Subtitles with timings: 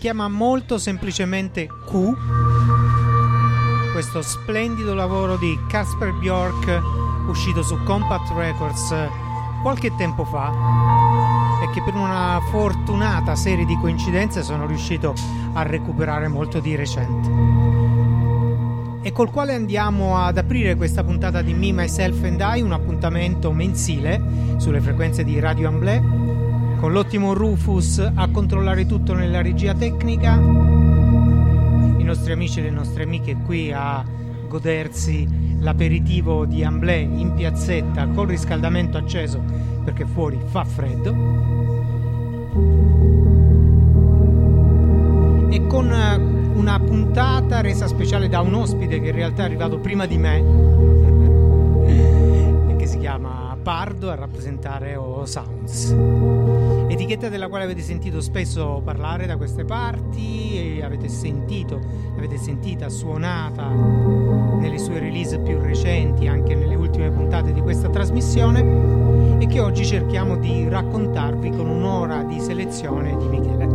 [0.00, 2.14] chiama molto semplicemente Q.
[3.92, 6.80] Questo splendido lavoro di Casper Bjork
[7.28, 8.94] uscito su Compact Records
[9.60, 10.50] qualche tempo fa
[11.62, 15.12] e che per una fortunata serie di coincidenze sono riuscito
[15.52, 17.80] a recuperare molto di recente
[19.02, 23.50] e col quale andiamo ad aprire questa puntata di Me, Myself and I, un appuntamento
[23.50, 24.20] mensile
[24.58, 26.02] sulle frequenze di Radio Amblè,
[26.80, 33.02] con l'ottimo Rufus a controllare tutto nella regia tecnica, i nostri amici e le nostre
[33.02, 34.02] amiche qui a
[34.48, 39.42] godersi l'aperitivo di Amblè in piazzetta col riscaldamento acceso
[39.84, 41.10] perché fuori fa freddo.
[45.50, 45.92] E con
[46.54, 50.99] una puntata resa speciale da un ospite che in realtà è arrivato prima di me
[53.70, 55.94] Pardo a rappresentare O Sounds.
[56.88, 61.78] Etichetta della quale avete sentito spesso parlare da queste parti avete sentito,
[62.16, 69.38] avete sentita suonata nelle sue release più recenti, anche nelle ultime puntate di questa trasmissione
[69.38, 73.68] e che oggi cerchiamo di raccontarvi con un'ora di selezione di Michele.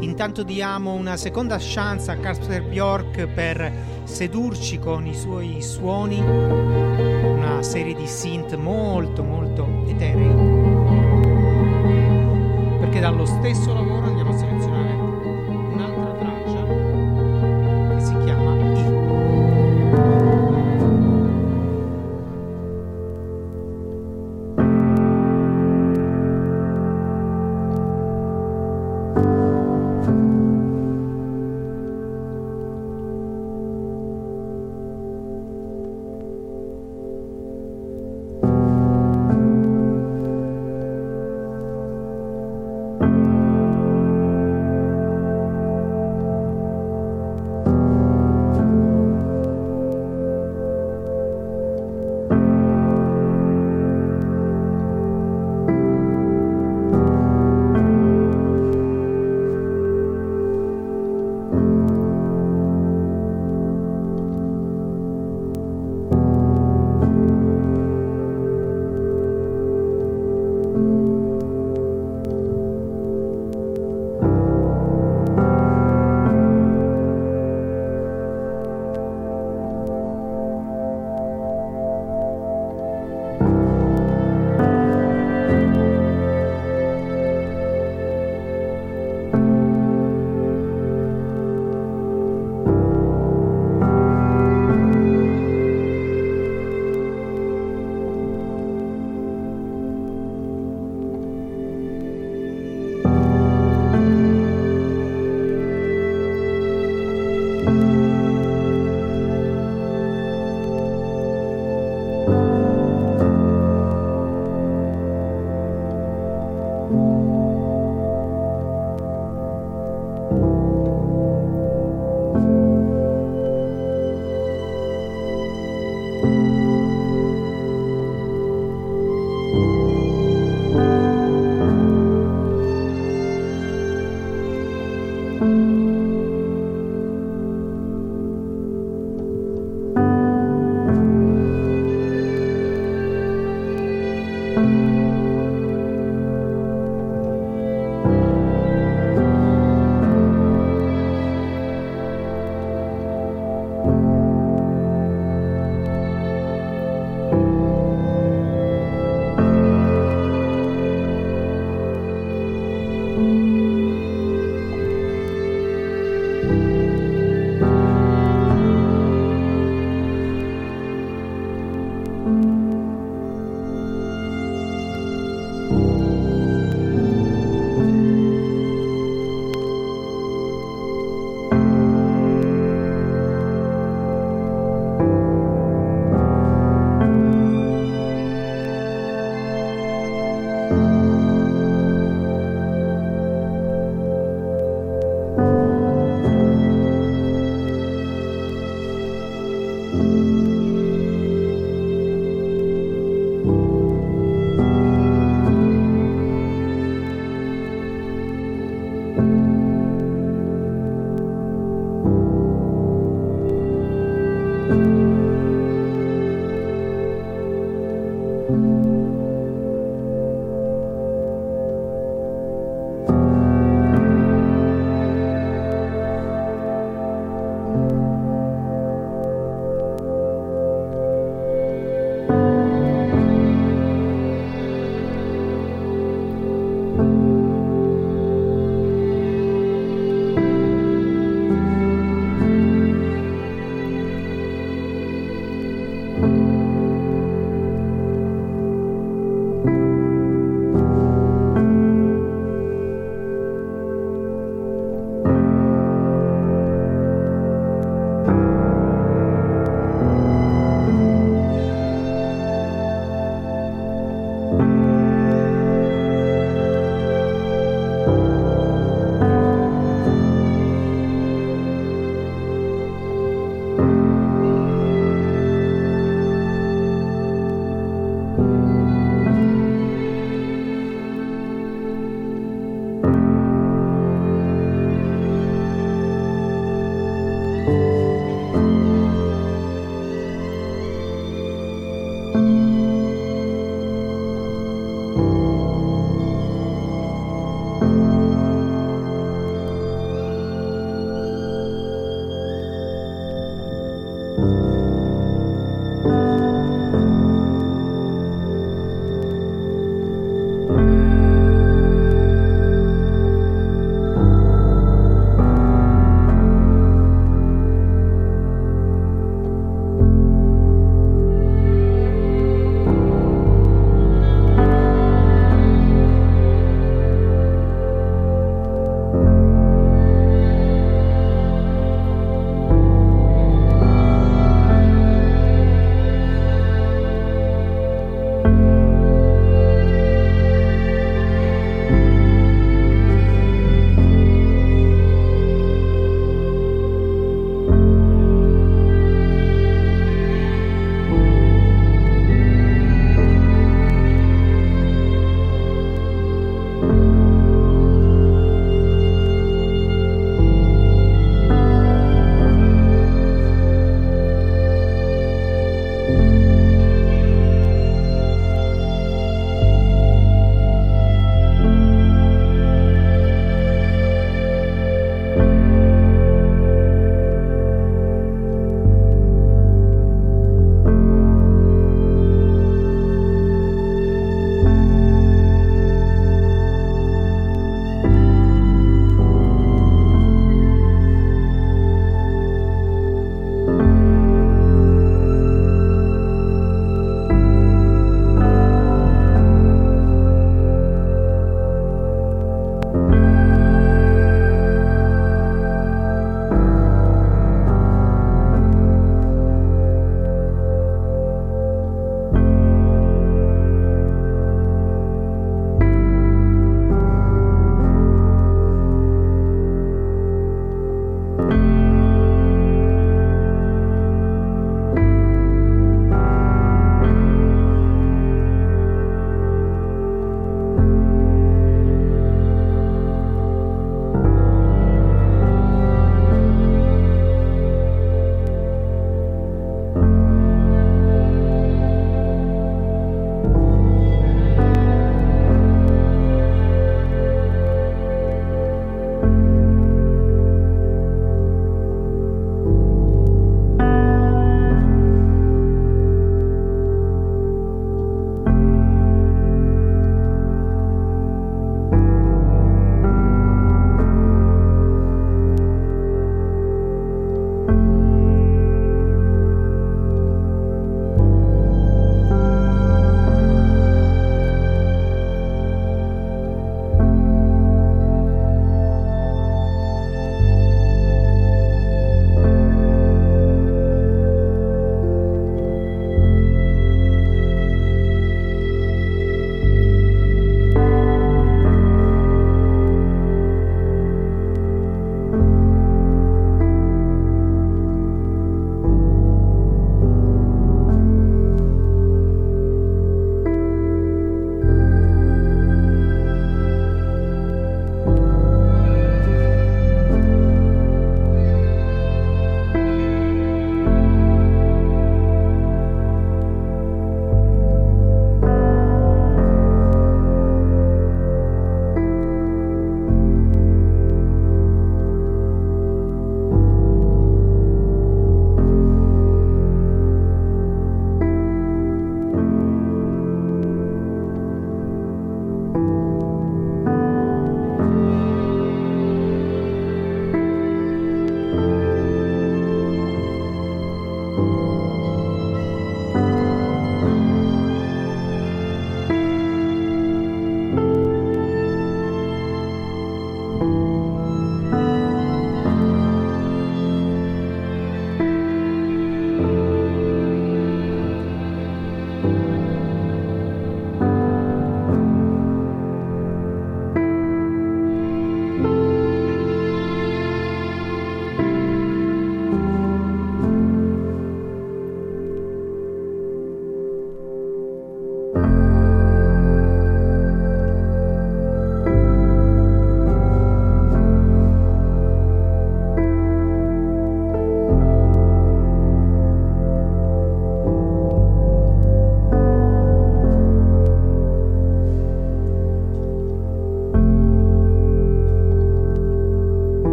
[0.00, 7.62] Intanto diamo una seconda chance a Casper Bjork per sedurci con i suoi suoni, una
[7.62, 10.34] serie di synth molto molto eterei.
[12.78, 13.95] Perché dallo stesso lavoro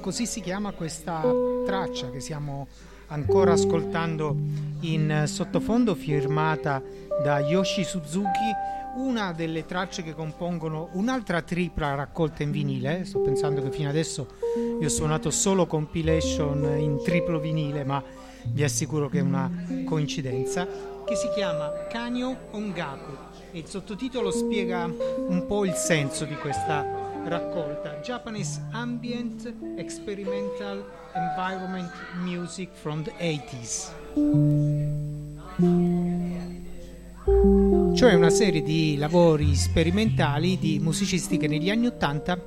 [0.00, 1.22] così si chiama questa
[1.66, 2.68] traccia che stiamo
[3.08, 4.34] ancora ascoltando
[4.80, 6.82] in sottofondo firmata
[7.22, 13.04] da Yoshi Suzuki una delle tracce che compongono un'altra tripla raccolta in vinile.
[13.04, 14.26] Sto pensando che fino adesso
[14.80, 18.02] io ho suonato solo compilation in triplo vinile ma
[18.46, 19.50] vi assicuro che è una
[19.84, 20.66] coincidenza
[21.04, 23.28] che si chiama Kanyo Ongaku.
[23.52, 26.99] Il sottotitolo spiega un po' il senso di questa
[27.30, 31.88] raccolta Japanese Ambient Experimental Environment
[32.24, 33.92] Music from the 80s.
[37.94, 42.38] Cioè una serie di lavori sperimentali di musicisti che negli anni 80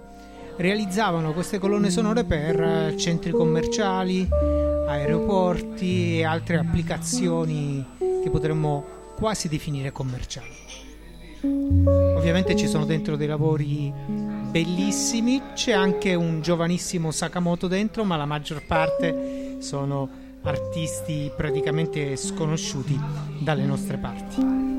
[0.57, 8.83] realizzavano queste colonne sonore per centri commerciali, aeroporti e altre applicazioni che potremmo
[9.15, 10.51] quasi definire commerciali.
[11.45, 13.91] Ovviamente ci sono dentro dei lavori
[14.53, 20.07] bellissimi, c'è anche un giovanissimo Sakamoto dentro, ma la maggior parte sono
[20.43, 22.95] artisti praticamente sconosciuti
[23.39, 24.72] dalle nostre parti.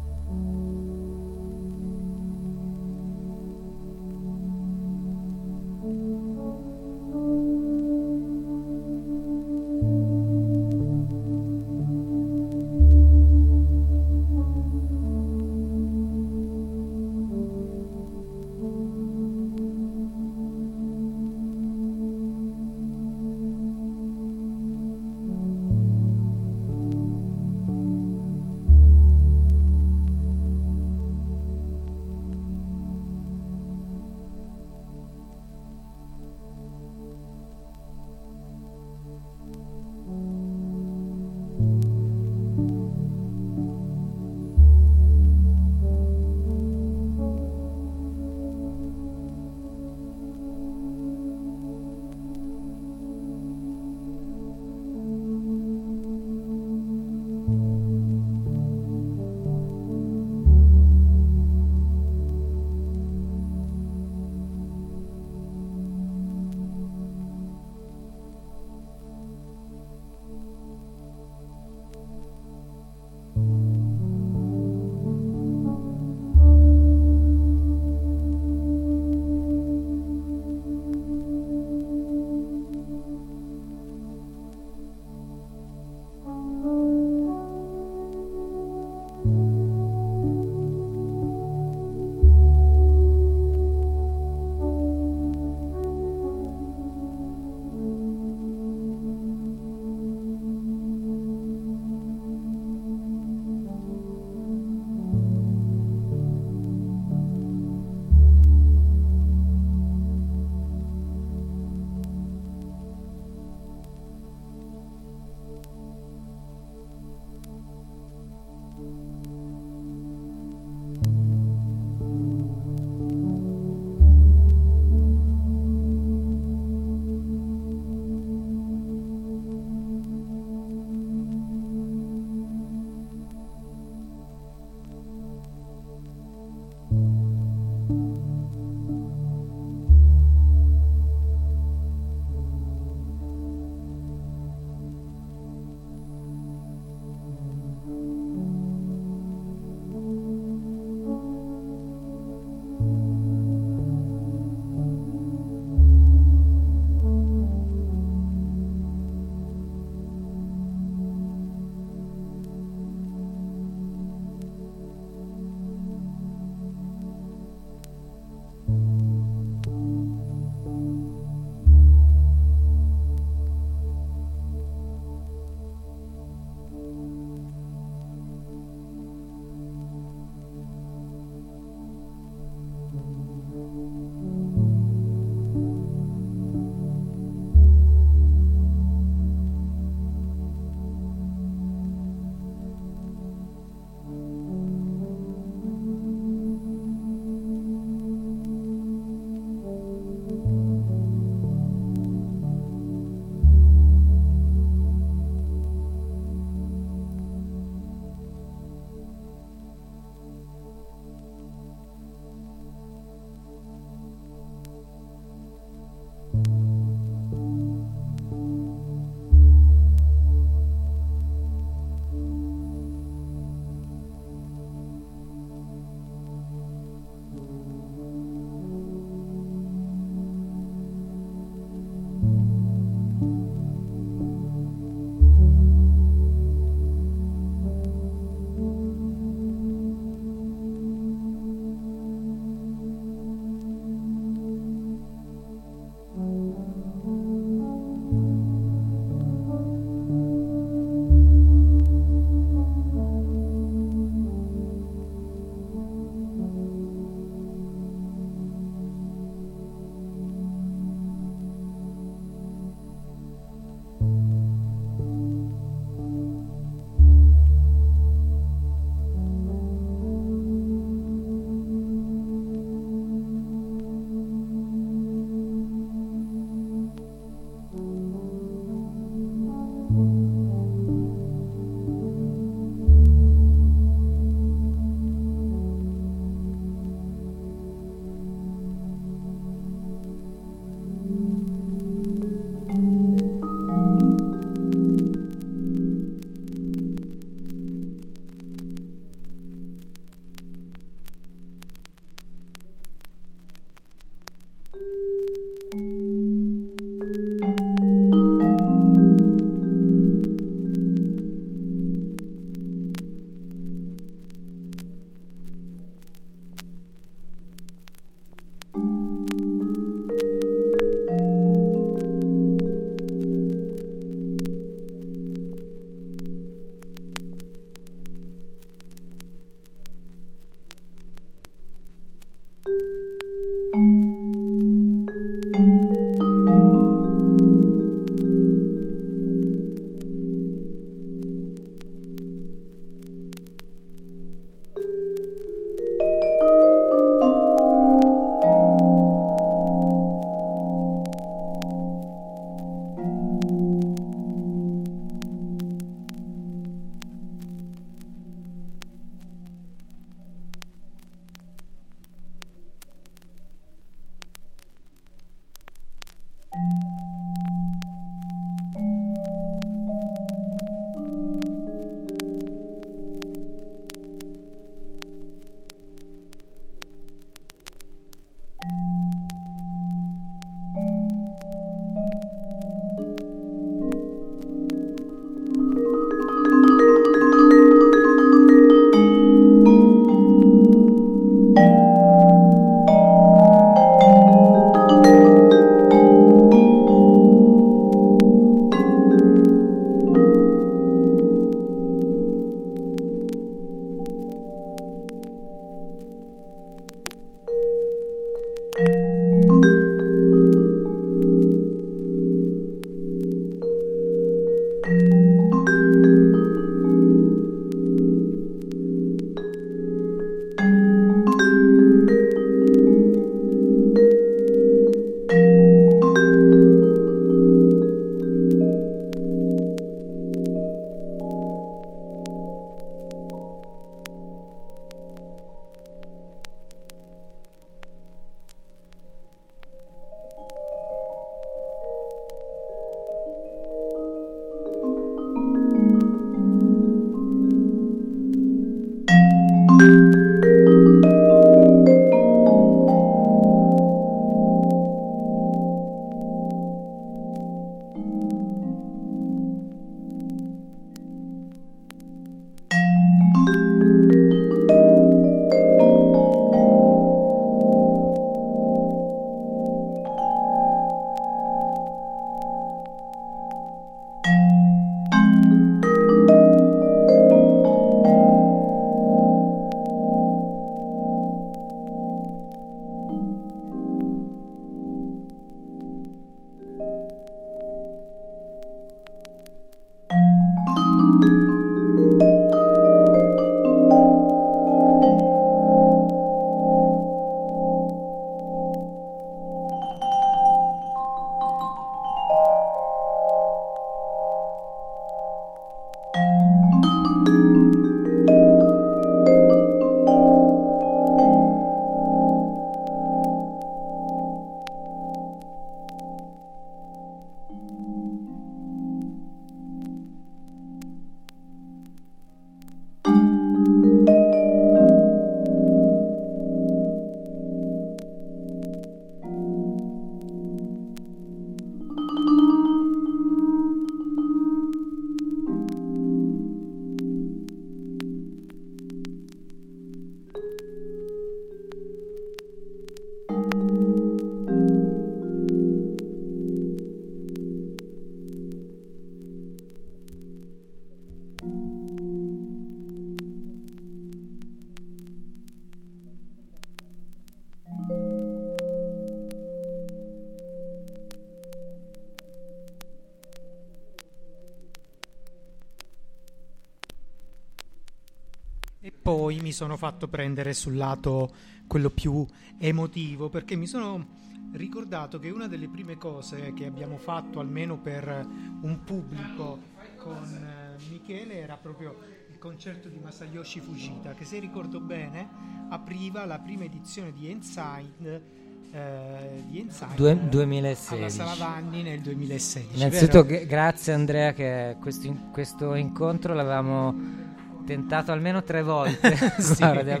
[569.52, 571.30] Mi sono fatto prendere sul lato
[571.66, 572.26] quello più
[572.56, 574.20] emotivo perché mi sono
[574.52, 578.26] ricordato che una delle prime cose che abbiamo fatto almeno per
[578.62, 579.58] un pubblico
[579.98, 581.98] con eh, Michele era proprio
[582.30, 585.28] il concerto di Masayoshi Fujita che se ricordo bene
[585.68, 588.40] apriva la prima edizione di Inside
[588.72, 594.76] eh, di Inside Due, 2016 alla Sala Vanni nel 2016 innanzitutto g- grazie Andrea che
[594.80, 597.20] questo, questo incontro l'avevamo
[597.64, 599.16] tentato almeno tre volte.
[599.38, 599.56] sì.
[599.62, 600.00] Guarda,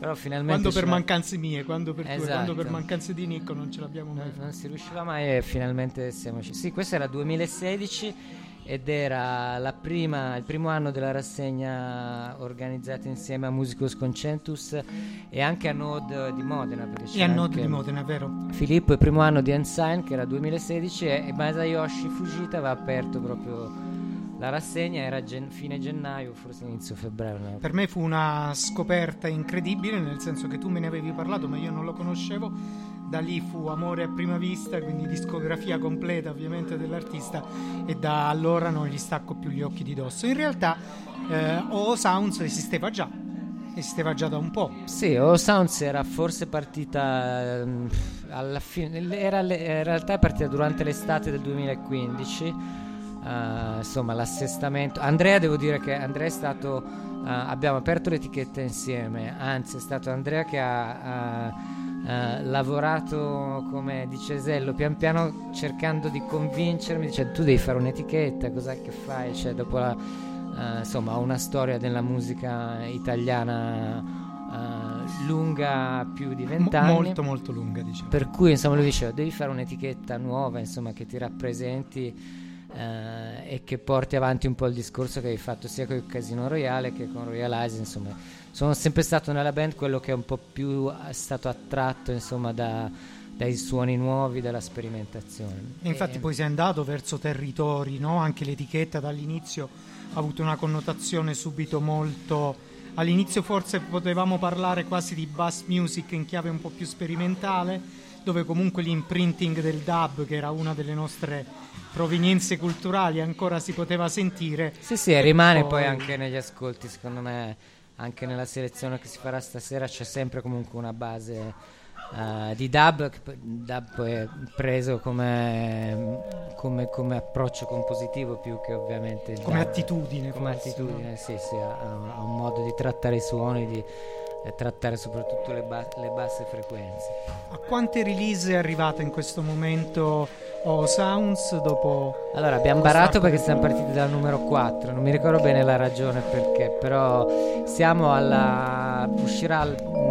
[0.00, 2.22] però finalmente quando per mancanze mie, quando per, esatto.
[2.22, 4.42] tue, quando per mancanze di Nico non ce l'abbiamo mai fatto.
[4.42, 6.56] Non si riusciva mai e finalmente siamo usciti.
[6.56, 8.14] Sì, questo era 2016
[8.64, 14.78] ed era prima, il primo anno della rassegna organizzata insieme a Musicus Concentus
[15.28, 16.88] e anche a Node di Modena.
[17.12, 18.46] E a Node di Modena, vero?
[18.52, 23.89] Filippo, il primo anno di Ensign che era 2016 e Masayoshi Fujita aveva aperto proprio
[24.40, 27.58] la rassegna era gen- fine gennaio, forse inizio febbraio.
[27.60, 31.58] Per me fu una scoperta incredibile, nel senso che tu me ne avevi parlato, ma
[31.58, 32.50] io non lo conoscevo.
[33.10, 37.44] Da lì fu amore a prima vista, quindi discografia completa ovviamente dell'artista
[37.84, 40.26] e da allora non gli stacco più gli occhi di dosso.
[40.26, 40.74] In realtà
[41.28, 43.10] eh, O Sounds esisteva già,
[43.74, 44.70] esisteva già da un po'.
[44.84, 47.86] Sì, O Sounds era forse partita mm,
[48.30, 52.88] alla fine, era, in realtà è partita durante l'estate del 2015
[53.22, 55.00] uh, insomma l'assestamento.
[55.00, 60.10] Andrea devo dire che Andrea è stato, uh, abbiamo aperto l'etichetta insieme, anzi è stato
[60.10, 67.42] Andrea che ha uh, lavorato come dice Sello pian piano cercando di convincermi, dice tu
[67.42, 69.34] devi fare un'etichetta, cos'è che fai?
[69.34, 69.96] Cioè, dopo la,
[70.78, 76.92] insomma ho una storia della musica italiana Uh, lunga più di vent'anni.
[76.92, 78.08] molto molto lunga diciamo.
[78.08, 82.12] Per cui insomma lui diceva devi fare un'etichetta nuova insomma che ti rappresenti
[82.74, 86.06] eh, e che porti avanti un po' il discorso che hai fatto sia con il
[86.06, 88.16] Casino Royale che con Royalize, insomma,
[88.50, 92.90] sono sempre stato nella band quello che è un po' più stato attratto, insomma, da,
[93.36, 95.74] dai suoni nuovi, dalla sperimentazione.
[95.82, 98.18] E infatti e, poi sei andato verso territori, no?
[98.18, 99.68] Anche l'etichetta dall'inizio
[100.12, 106.24] ha avuto una connotazione subito molto all'inizio forse potevamo parlare quasi di bass music in
[106.24, 107.80] chiave un po' più sperimentale,
[108.22, 111.44] dove comunque l'imprinting del dub, che era una delle nostre
[111.92, 114.72] provenienze culturali, ancora si poteva sentire.
[114.78, 115.70] Sì, sì, e rimane poi...
[115.70, 117.56] poi anche negli ascolti, secondo me,
[117.96, 121.54] anche nella selezione che si farà stasera c'è sempre comunque una base
[122.12, 126.22] uh, di dub, dub poi è preso come,
[126.56, 131.16] come, come, approccio compositivo più che ovviamente come dub, attitudine come forse, attitudine no?
[131.16, 133.84] sì sì ha, ha, un modo di trattare i suoni di
[134.56, 137.06] trattare soprattutto le, ba- le basse frequenze.
[137.50, 140.28] A quante release è arrivata in questo momento
[140.62, 145.40] o Sounds dopo allora abbiamo barato perché siamo partiti dal numero 4 non mi ricordo
[145.40, 147.26] bene la ragione perché però
[147.64, 149.66] siamo alla uscirà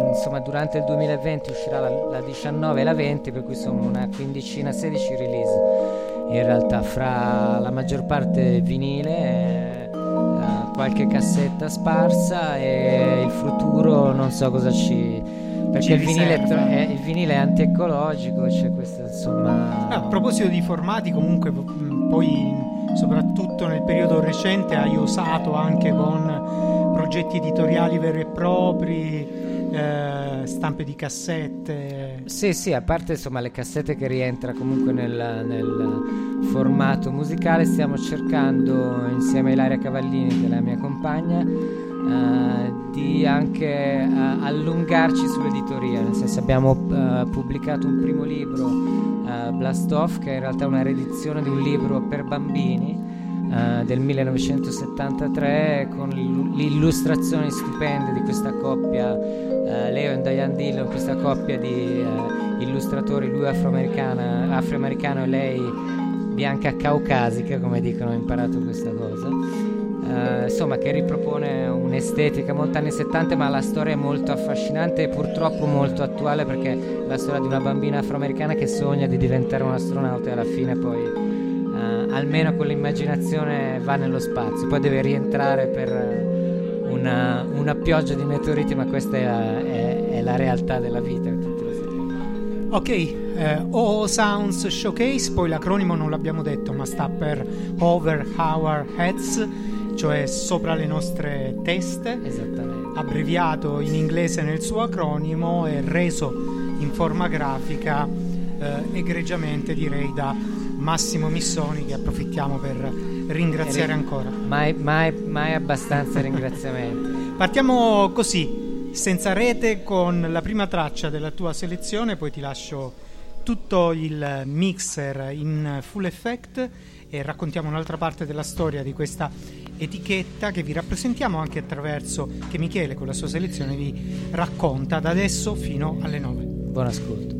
[0.08, 4.08] insomma durante il 2020 uscirà la, la 19 e la 20 per cui sono una
[4.12, 5.98] quindicina 16 release
[6.30, 9.49] in realtà fra la maggior parte vinile eh,
[10.80, 15.22] qualche cassetta sparsa e il futuro non so cosa ci
[15.70, 19.88] perché il vinile, è, il vinile, è, antiecologico, c'è questo insomma...
[19.88, 22.56] Ah, a proposito di formati, comunque poi
[22.94, 29.39] soprattutto nel periodo recente hai usato anche con progetti editoriali veri e propri,
[29.72, 32.22] eh, stampe di cassette.
[32.24, 37.96] Sì, sì, a parte insomma le cassette che rientra comunque nel, nel formato musicale, stiamo
[37.96, 45.28] cercando insieme a Ilaria Cavallini, che è la mia compagna, Uh, di anche uh, allungarci
[45.28, 48.68] sull'editoria, nel senso abbiamo uh, pubblicato un primo libro,
[49.52, 52.98] Blast Off, che è in realtà una riedizione di un libro per bambini
[53.84, 59.16] del 1973 con l'illustrazione stupenda di questa coppia,
[59.90, 62.04] Leo e Diane Dillon, questa coppia di
[62.60, 65.60] illustratori, lui afroamericano e lei
[66.34, 69.28] bianca caucasica, come dicono, ho imparato questa cosa.
[70.10, 75.08] Eh, insomma che ripropone un'estetica molto anni 70 ma la storia è molto affascinante e
[75.08, 79.62] purtroppo molto attuale perché è la storia di una bambina afroamericana che sogna di diventare
[79.62, 85.02] un astronauta e alla fine poi uh, almeno con l'immaginazione va nello spazio poi deve
[85.02, 86.39] rientrare per
[86.90, 91.28] una, una pioggia di meteoriti ma questa è la, è, è la realtà della vita
[92.72, 97.44] Ok, eh, OO Sounds Showcase, poi l'acronimo non l'abbiamo detto, ma sta per
[97.78, 99.48] Over Our Heads
[100.00, 102.18] cioè sopra le nostre teste,
[102.94, 106.32] abbreviato in inglese nel suo acronimo e reso
[106.78, 110.34] in forma grafica eh, egregiamente direi da
[110.76, 112.92] Massimo Missoni che approfittiamo per
[113.30, 114.30] ringraziare ancora.
[114.30, 117.34] Mai, mai, mai abbastanza ringraziamenti.
[117.36, 123.08] Partiamo così, senza rete, con la prima traccia della tua selezione, poi ti lascio
[123.42, 126.68] tutto il mixer in full effect
[127.08, 129.30] e raccontiamo un'altra parte della storia di questa
[129.76, 135.10] etichetta che vi rappresentiamo anche attraverso che Michele con la sua selezione vi racconta da
[135.10, 136.42] adesso fino alle 9.
[136.44, 137.39] Buon ascolto.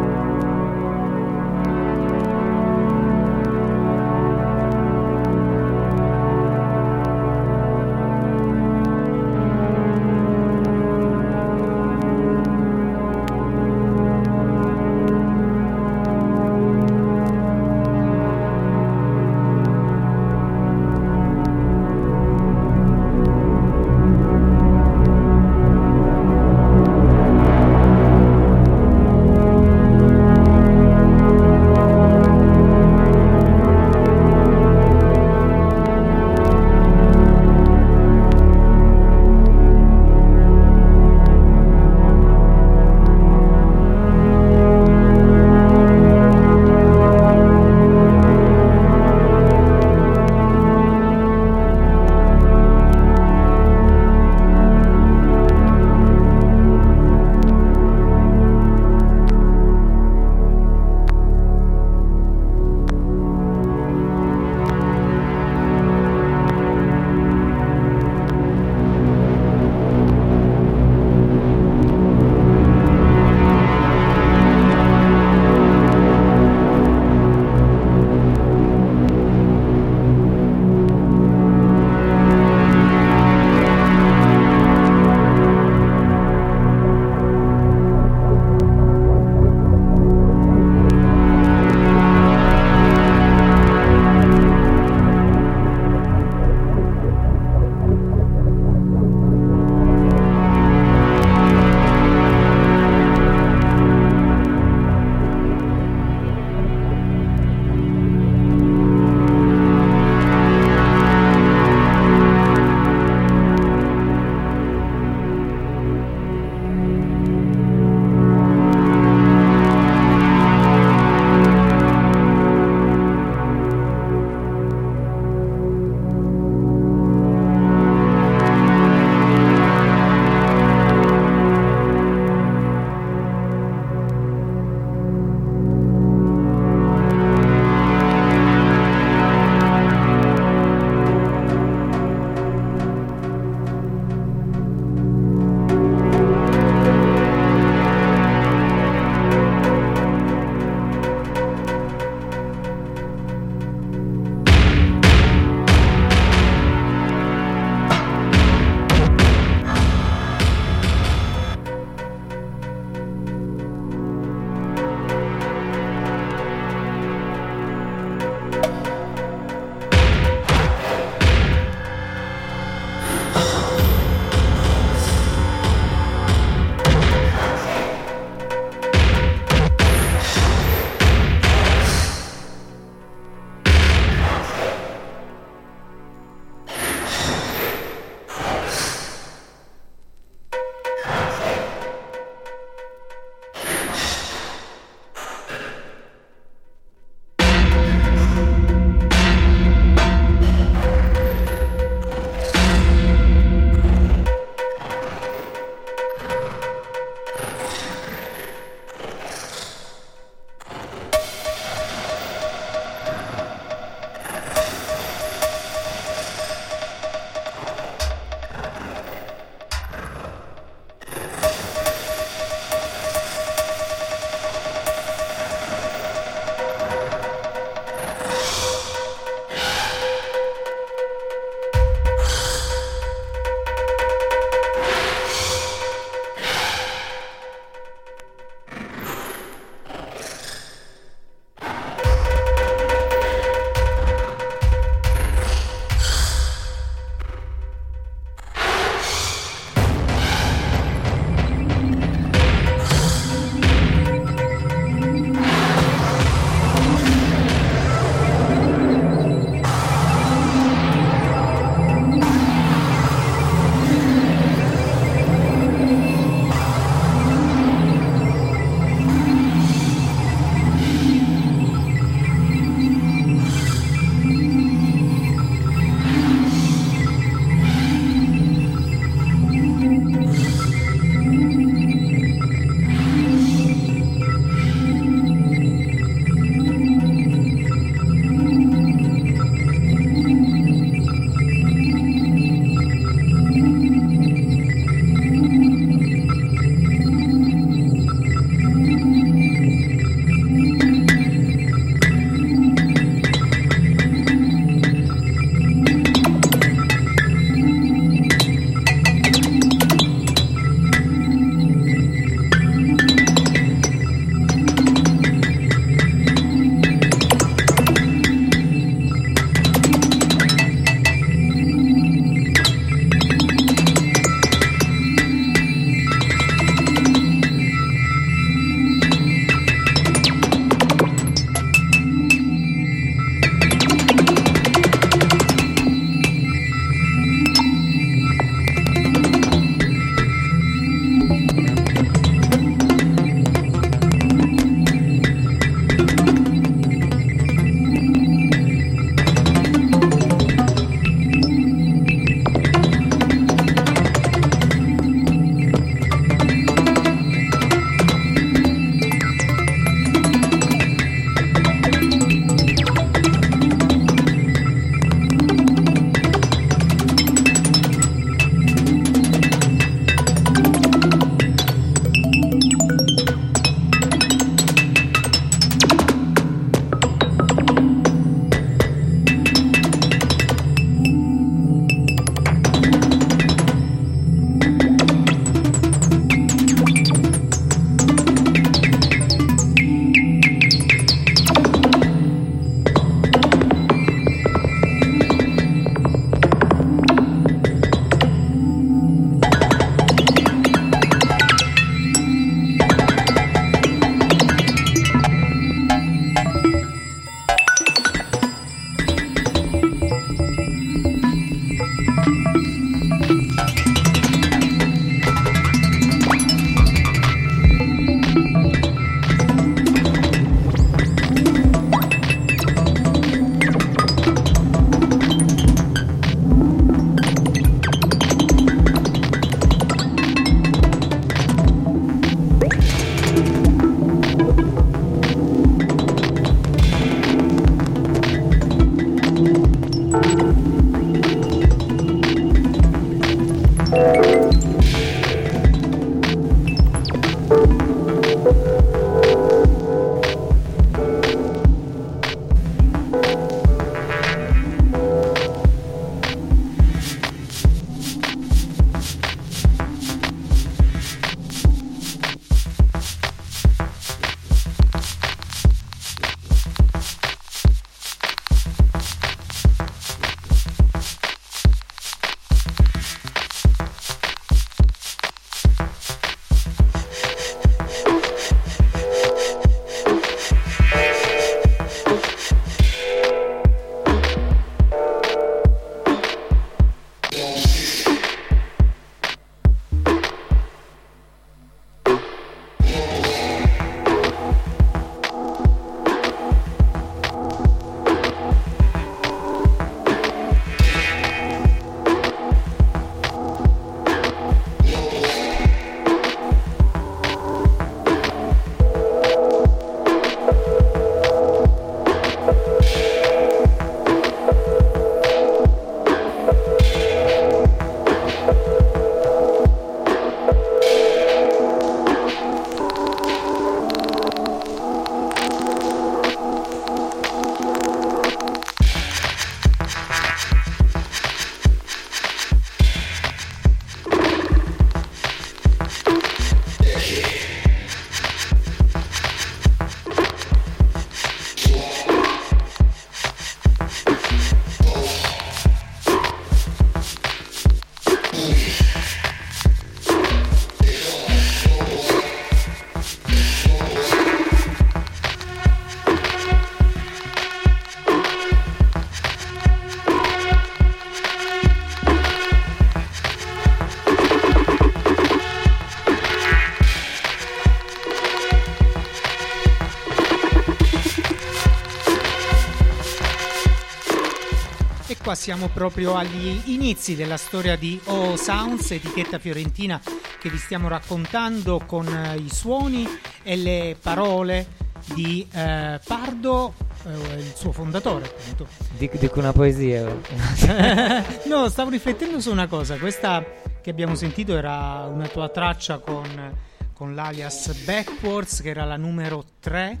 [575.14, 580.00] Qua siamo proprio agli inizi della storia di O Sounds, etichetta fiorentina
[580.40, 583.06] che vi stiamo raccontando con eh, i suoni
[583.44, 584.66] e le parole
[585.14, 588.66] di eh, Pardo, eh, il suo fondatore appunto.
[588.98, 590.04] Dico, dico una poesia.
[591.46, 593.44] no, stavo riflettendo su una cosa, questa
[593.80, 596.52] che abbiamo sentito era una tua traccia con,
[596.92, 600.00] con l'alias Backwards che era la numero 3.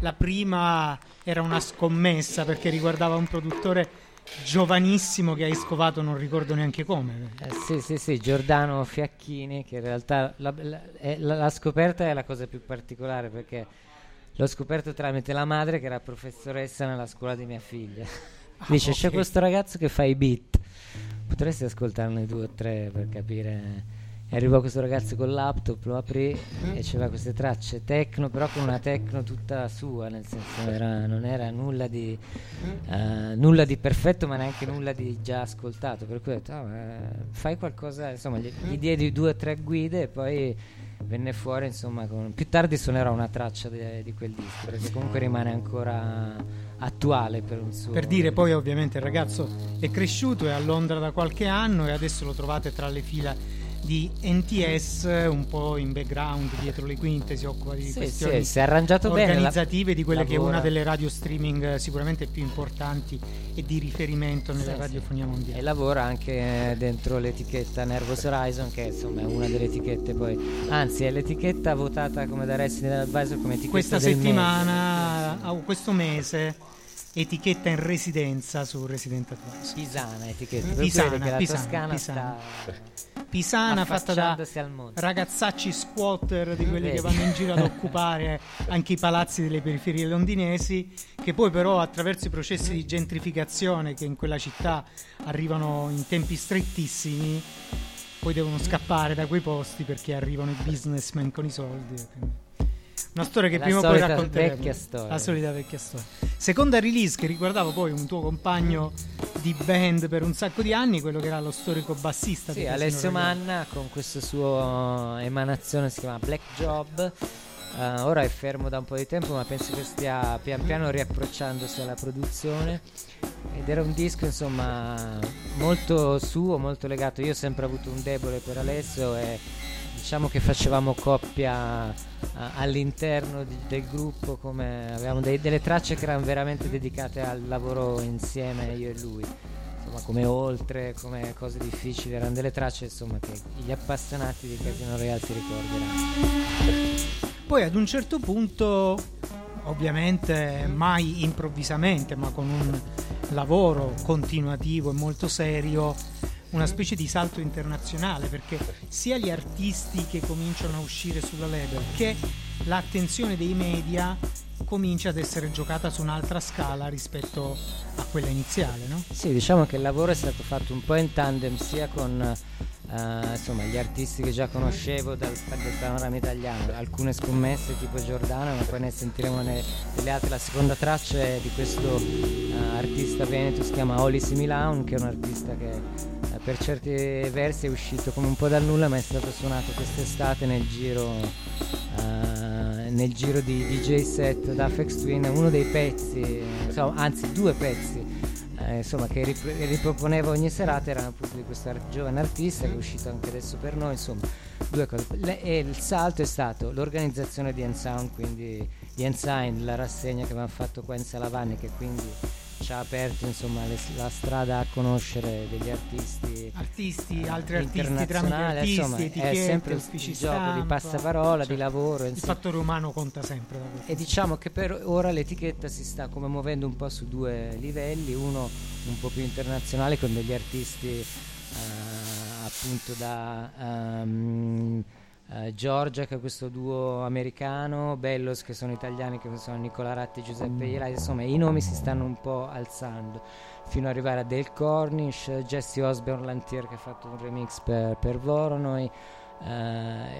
[0.00, 3.99] La prima era una scommessa perché riguardava un produttore
[4.44, 7.30] giovanissimo che hai scovato, non ricordo neanche come.
[7.40, 10.80] Eh, sì, sì, sì, Giordano Fiacchini, che in realtà la, la,
[11.18, 13.66] la, la, scoperta è la cosa più particolare perché
[14.32, 18.04] l'ho scoperto tramite la madre che era professoressa nella scuola di mia figlia.
[18.58, 19.02] Ah, Dice, okay.
[19.02, 20.58] c'è questo ragazzo che fa i beat,
[21.26, 23.98] potresti ascoltarne due o tre per capire
[24.32, 26.76] e arrivò questo ragazzo con laptop, lo aprì mm.
[26.76, 31.24] e c'era queste tracce techno, però con una techno tutta sua, nel senso era, non
[31.24, 32.16] era nulla di,
[32.86, 36.04] uh, nulla di, perfetto, ma neanche nulla di già ascoltato.
[36.04, 36.68] Per cui ho detto, oh,
[37.32, 40.56] fai qualcosa, insomma, gli, gli diedi due o tre guide e poi
[41.06, 45.18] venne fuori, insomma, con, più tardi suonerò una traccia di, di quel disco, perché comunque
[45.18, 46.36] rimane ancora
[46.78, 47.90] attuale per un suo...
[47.90, 49.48] Per dire, poi ovviamente il ragazzo
[49.80, 53.58] è cresciuto, è a Londra da qualche anno e adesso lo trovate tra le fila
[53.82, 58.58] di NTS un po' in background dietro le quinte si occupa di sì, questioni sì,
[58.58, 60.38] organizzative bene, di quelle lavora.
[60.38, 63.18] che è una delle radio streaming sicuramente più importanti
[63.54, 68.82] e di riferimento nella sì, radiofonia mondiale e lavora anche dentro l'etichetta Nervous Horizon che
[68.82, 73.54] insomma è una delle etichette poi anzi è l'etichetta votata come da Resident Advisor come
[73.54, 75.62] etichetta questa settimana mese.
[75.64, 76.54] questo mese
[77.12, 82.36] etichetta in residenza su Resident Advisor Pisana etichetta Pisana, Pisana, Pisana.
[83.30, 84.36] Pisana fatta da
[84.94, 90.06] ragazzacci squatter di quelli che vanno in giro ad occupare anche i palazzi delle periferie
[90.06, 90.92] londinesi,
[91.22, 94.84] che poi però attraverso i processi di gentrificazione che in quella città
[95.24, 97.40] arrivano in tempi strettissimi,
[98.18, 102.39] poi devono scappare da quei posti perché arrivano i businessmen con i soldi.
[103.14, 104.72] Una storia che la prima o poi racconteremo.
[104.72, 105.08] Storia.
[105.08, 106.06] La solita vecchia storia.
[106.36, 108.92] Seconda release che riguardava poi un tuo compagno
[109.40, 112.52] di band per un sacco di anni, quello che era lo storico bassista.
[112.52, 117.12] Sì, Alessio Manna con questa sua emanazione si chiama Black Job.
[117.72, 120.90] Uh, ora è fermo da un po' di tempo, ma penso che stia pian piano
[120.90, 122.80] riapprocciandosi alla produzione.
[123.56, 125.18] Ed era un disco, insomma,
[125.56, 127.20] molto suo, molto legato.
[127.20, 129.38] Io ho sempre avuto un debole per Alessio e
[129.94, 131.94] diciamo che facevamo coppia
[132.56, 138.00] all'interno di, del gruppo, come avevamo dei, delle tracce che erano veramente dedicate al lavoro
[138.00, 139.24] insieme io e lui.
[139.78, 143.32] Insomma, come oltre, come cose difficili, erano delle tracce insomma, che
[143.64, 146.98] gli appassionati di Casino Real si ricorderanno.
[147.46, 148.96] Poi ad un certo punto,
[149.64, 152.80] ovviamente mai improvvisamente, ma con un
[153.30, 155.94] lavoro continuativo e molto serio,
[156.50, 161.82] una specie di salto internazionale perché sia gli artisti che cominciano a uscire sulla label
[161.96, 162.16] che
[162.64, 164.16] l'attenzione dei media
[164.64, 167.56] comincia ad essere giocata su un'altra scala rispetto
[167.96, 169.02] a quella iniziale, no?
[169.10, 172.36] Sì, diciamo che il lavoro è stato fatto un po' in tandem sia con
[172.92, 178.52] Uh, insomma gli artisti che già conoscevo dal, dal panorama italiano, alcune scommesse tipo Giordano,
[178.56, 179.62] ma poi ne sentiremo ne,
[179.94, 180.28] delle altre.
[180.28, 184.98] La seconda traccia è di questo uh, artista veneto, si chiama Oli Similaun, che è
[184.98, 186.19] un artista che
[186.50, 186.90] per certi
[187.30, 191.14] versi è uscito come un po' dal nulla, ma è stato suonato quest'estate nel giro,
[192.88, 198.04] nel giro di DJ set da Fex Twin, uno dei pezzi, insomma, anzi due pezzi
[198.58, 202.72] eh, insomma, che rip- riproponeva ogni serata erano appunto di questo ar- giovane artista che
[202.72, 204.22] è uscito anche adesso per noi, insomma,
[204.70, 205.06] due cose.
[205.10, 210.32] Le- e il salto è stato l'organizzazione di Ensound, quindi di Ensign, la rassegna che
[210.32, 212.02] avevamo fatto qua in Salavani, che quindi
[212.60, 218.34] ci ha aperto insomma, le, la strada a conoscere degli artisti artisti, altri artisti tramite
[218.34, 222.92] artisti, insomma, è sempre un gioco stampa, di passaparola, cioè, di lavoro il fattore umano
[222.92, 227.08] conta sempre e diciamo che per ora l'etichetta si sta come muovendo un po' su
[227.08, 228.48] due livelli uno
[228.86, 234.82] un po' più internazionale con degli artisti uh, appunto da um,
[235.32, 240.18] Uh, Giorgia che è questo duo americano, Bellos che sono italiani che sono Nicola Ratti
[240.18, 243.22] e Giuseppe Iela, insomma i nomi si stanno un po' alzando
[243.66, 247.96] fino ad arrivare a Dale Cornish, Jesse Osborne Lantier che ha fatto un remix per,
[247.98, 248.90] per Voronoi
[249.38, 249.44] uh,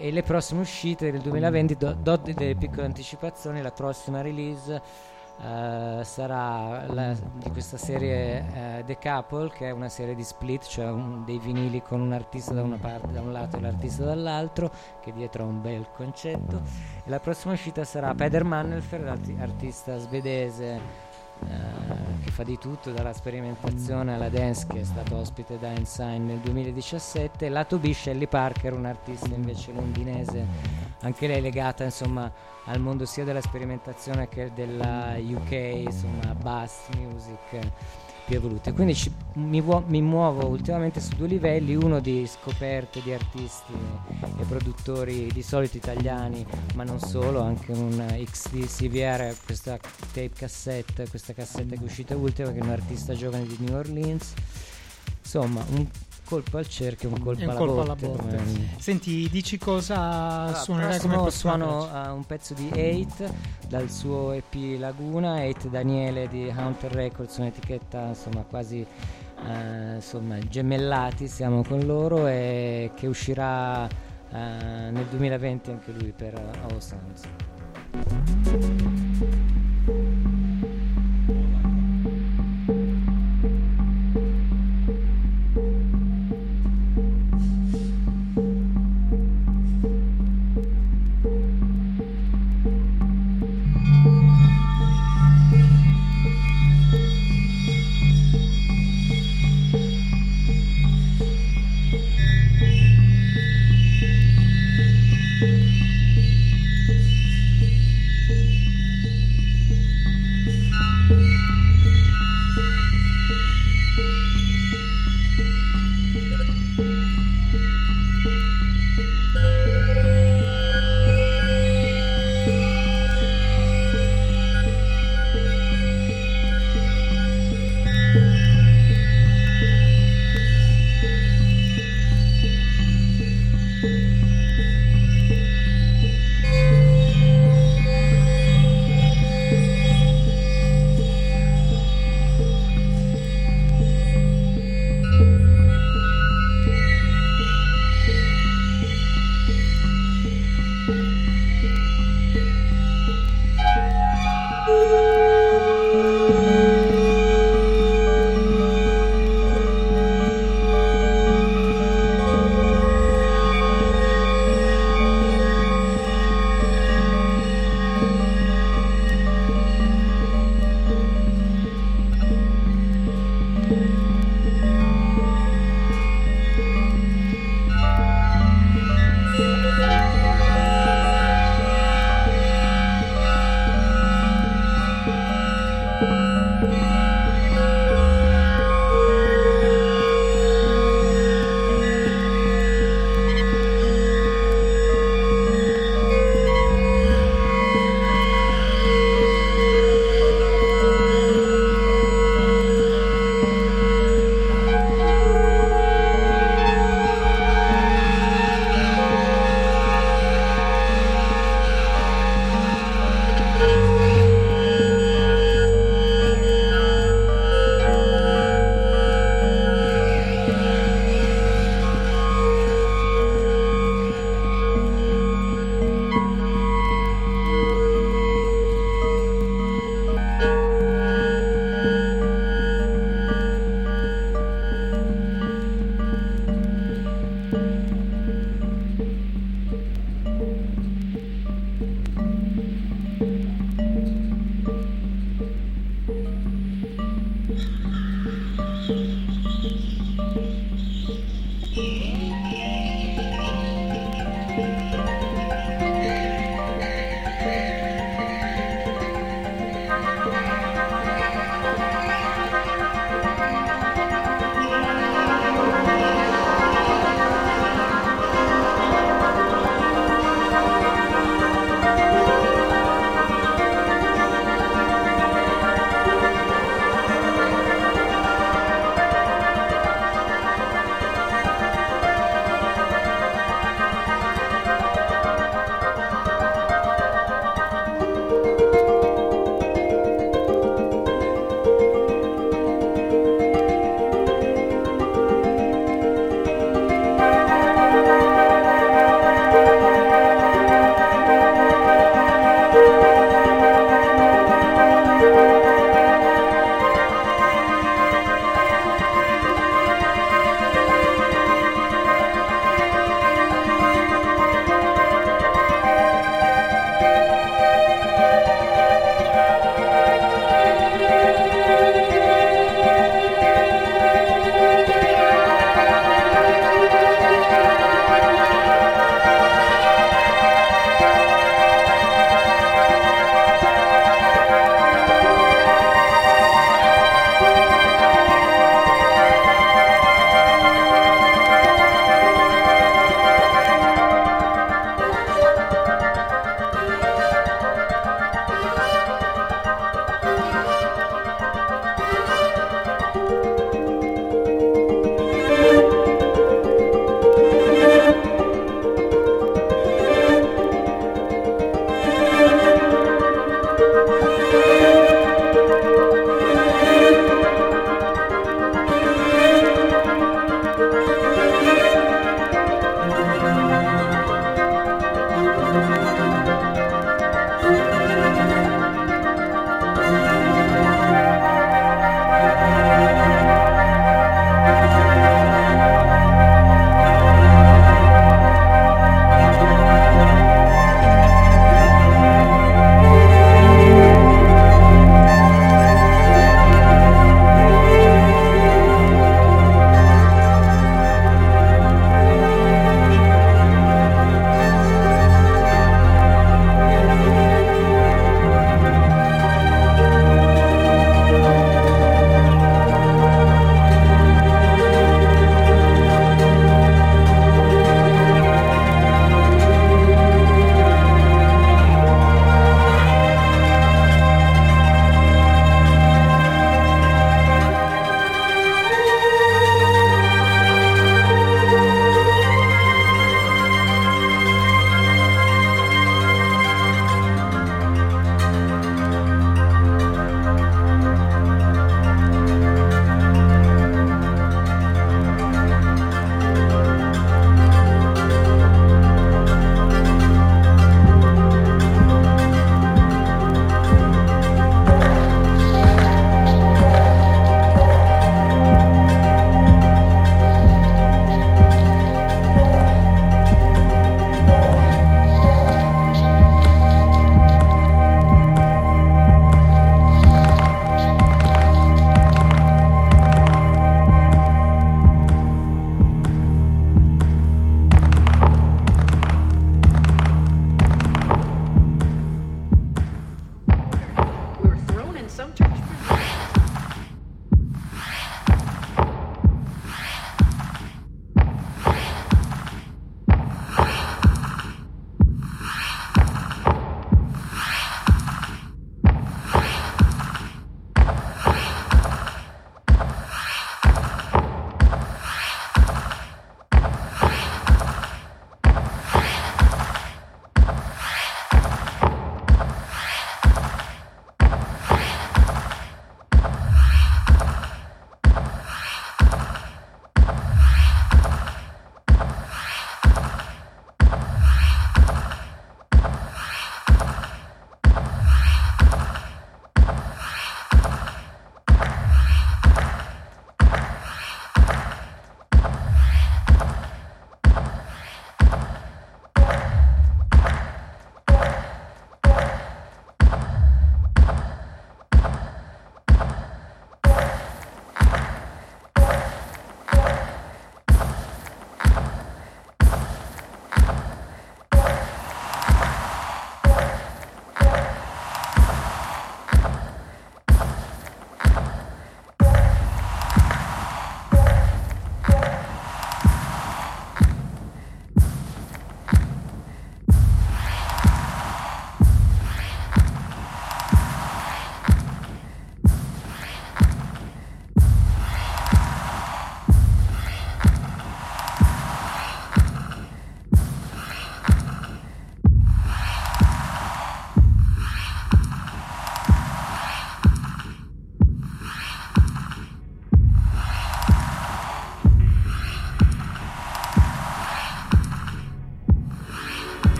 [0.00, 6.02] e le prossime uscite del 2020 do, do delle piccole anticipazioni, la prossima release Uh,
[6.04, 8.40] sarà la, di questa serie
[8.80, 12.12] uh, The Couple che è una serie di split cioè un, dei vinili con un
[12.12, 14.70] artista da una parte da un lato e l'artista dall'altro
[15.02, 16.62] che dietro ha un bel concetto.
[17.04, 21.03] E la prossima uscita sarà Peder Manelfer artista svedese eh,
[21.40, 26.38] che fa di tutto dalla sperimentazione alla dance che è stato ospite da Ensign nel
[26.38, 30.46] 2017 lato B Shelley Parker un'artista invece londinese
[31.00, 32.30] anche lei legata insomma
[32.64, 37.58] al mondo sia della sperimentazione che della UK insomma bass music
[38.26, 38.72] più evolute.
[38.72, 43.72] Quindi ci, mi, mi, muovo ultimamente su due livelli, uno di scoperte di artisti
[44.38, 46.44] e produttori di solito italiani,
[46.74, 52.16] ma non solo, anche un XD CVR, questa tape cassette, questa cassetta che è uscita
[52.16, 54.32] ultima, che è un artista giovane di New Orleans.
[55.22, 55.86] Insomma, un
[56.24, 58.42] colpo al cerchio, un colpo, un alla, colpo botte, alla botte.
[58.78, 63.32] Senti, dici cosa allora, suonerai come suono uh, un pezzo di 8
[63.68, 68.86] dal suo EP Laguna, 8 Daniele di Hunter Records, un'etichetta insomma quasi
[69.42, 73.88] uh, insomma, gemellati, siamo con loro e che uscirà uh,
[74.30, 77.22] nel 2020 anche lui per uh, Sounds.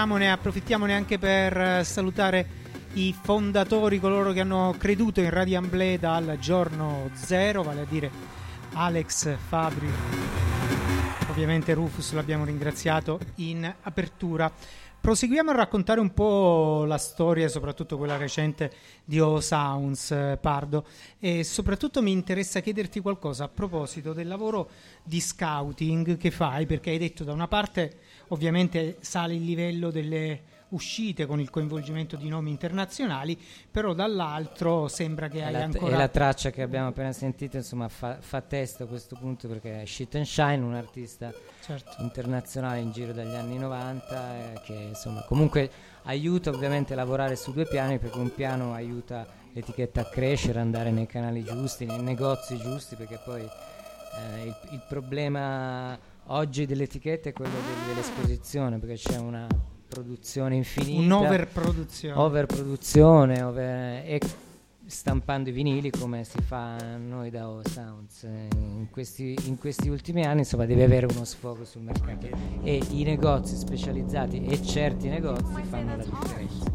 [0.00, 2.46] Approfittiamone, approfittiamone anche per eh, salutare
[2.94, 8.10] i fondatori, coloro che hanno creduto in Radio Amblè dal giorno zero, vale a dire
[8.72, 9.90] Alex Fabri.
[11.28, 14.50] Ovviamente Rufus l'abbiamo ringraziato in apertura.
[15.00, 18.72] Proseguiamo a raccontare un po' la storia, soprattutto quella recente
[19.04, 20.84] di O Sounds, eh, Pardo,
[21.18, 24.68] e soprattutto mi interessa chiederti qualcosa a proposito del lavoro
[25.02, 27.98] di scouting che fai, perché hai detto da una parte
[28.28, 33.38] ovviamente sale il livello delle uscite con il coinvolgimento di nomi internazionali,
[33.70, 35.94] però dall'altro sembra che hai la, ancora...
[35.94, 39.82] E la traccia che abbiamo appena sentito insomma fa, fa testo a questo punto perché
[39.82, 41.32] è Shit and Shine, un artista
[41.62, 42.02] certo.
[42.02, 45.70] internazionale in giro dagli anni 90 eh, che insomma comunque
[46.04, 50.90] aiuta ovviamente a lavorare su due piani perché un piano aiuta l'etichetta a crescere, andare
[50.90, 57.32] nei canali giusti, nei negozi giusti perché poi eh, il, il problema oggi dell'etichetta è
[57.32, 57.56] quello
[57.86, 59.46] dell'esposizione perché c'è una
[59.90, 61.00] produzione infinita.
[61.00, 62.18] Un'overproduzione.
[62.18, 64.20] Overproduzione, over, e
[64.86, 68.22] stampando i vinili come si fa noi da O Sounds.
[68.22, 72.28] In questi, in questi ultimi anni insomma devi avere uno sfogo sul mercato
[72.62, 76.70] e i negozi specializzati e certi negozi fanno la differenza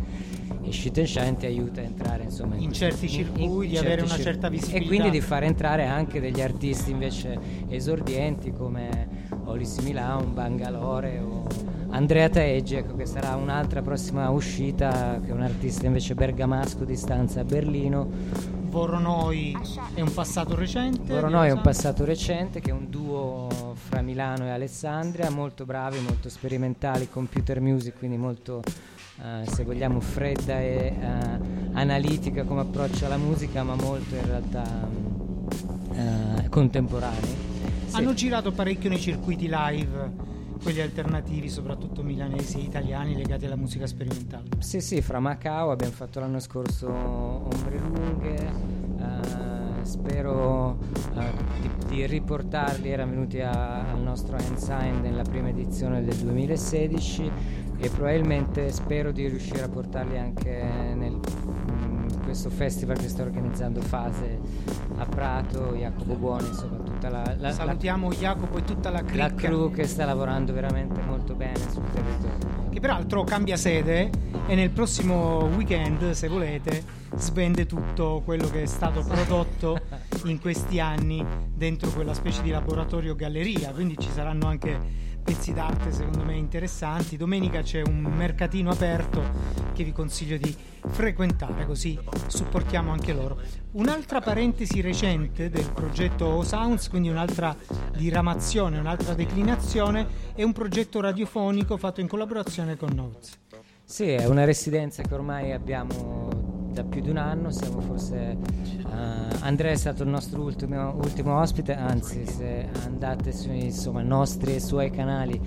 [0.62, 4.02] e Shit and Shine ti aiuta a entrare insomma, in, in certi circuiti, di avere
[4.02, 7.38] una certa visibilità e quindi di far entrare anche degli artisti invece
[7.68, 11.48] esordienti come Olisi Milan, Bangalore o
[11.96, 16.98] Andrea Taeggi, ecco che sarà un'altra prossima uscita che è un artista invece bergamasco di
[16.98, 18.06] stanza a Berlino.
[18.66, 19.58] Voronoi
[19.94, 24.44] è un passato recente Voronoi è un passato recente che è un duo fra Milano
[24.44, 28.62] e Alessandria molto bravi, molto sperimentali computer music quindi molto
[29.18, 34.90] Uh, se vogliamo fredda e uh, analitica come approccio alla musica, ma molto in realtà
[34.90, 37.36] uh, contemporanei.
[37.92, 40.12] Hanno girato parecchio nei circuiti live,
[40.66, 44.46] quelli alternativi, soprattutto milanesi e italiani, legati alla musica sperimentale.
[44.58, 48.74] Sì, sì, fra Macao abbiamo fatto l'anno scorso Ombre Lunghe.
[49.84, 50.80] spero
[51.62, 57.32] di, di, riportarli, erano venuti a, al nostro Ensign nella prima edizione del 2016
[57.78, 61.20] e probabilmente spero di riuscire a portarli anche nel
[62.36, 64.38] questo festival che sto organizzando Fase
[64.98, 69.28] a Prato, Jacopo Buoni, insomma tutta la, la salutiamo la, Jacopo e tutta la cricca.
[69.28, 72.68] la crew che sta lavorando veramente molto bene sul territorio.
[72.70, 74.10] Che peraltro cambia sede
[74.48, 76.84] e nel prossimo weekend, se volete,
[77.16, 79.80] svende tutto quello che è stato prodotto
[80.26, 85.92] in questi anni dentro quella specie di laboratorio galleria, quindi ci saranno anche pezzi d'arte
[85.92, 87.18] secondo me interessanti.
[87.18, 89.24] Domenica c'è un mercatino aperto
[89.74, 90.56] che vi consiglio di
[90.88, 93.42] frequentare così supportiamo anche loro.
[93.72, 97.58] Un'altra parentesi recente del progetto O Sounds, quindi un'altra
[97.98, 103.40] diramazione, un'altra declinazione, è un progetto radiofonico fatto in collaborazione con Notes.
[103.84, 106.25] Sì, è una residenza che ormai abbiamo
[106.76, 108.38] da più di un anno, siamo forse
[108.84, 108.90] uh,
[109.40, 114.60] Andrea è stato il nostro ultimo, ultimo ospite, anzi se andate sui insomma, nostri e
[114.60, 115.40] suoi canali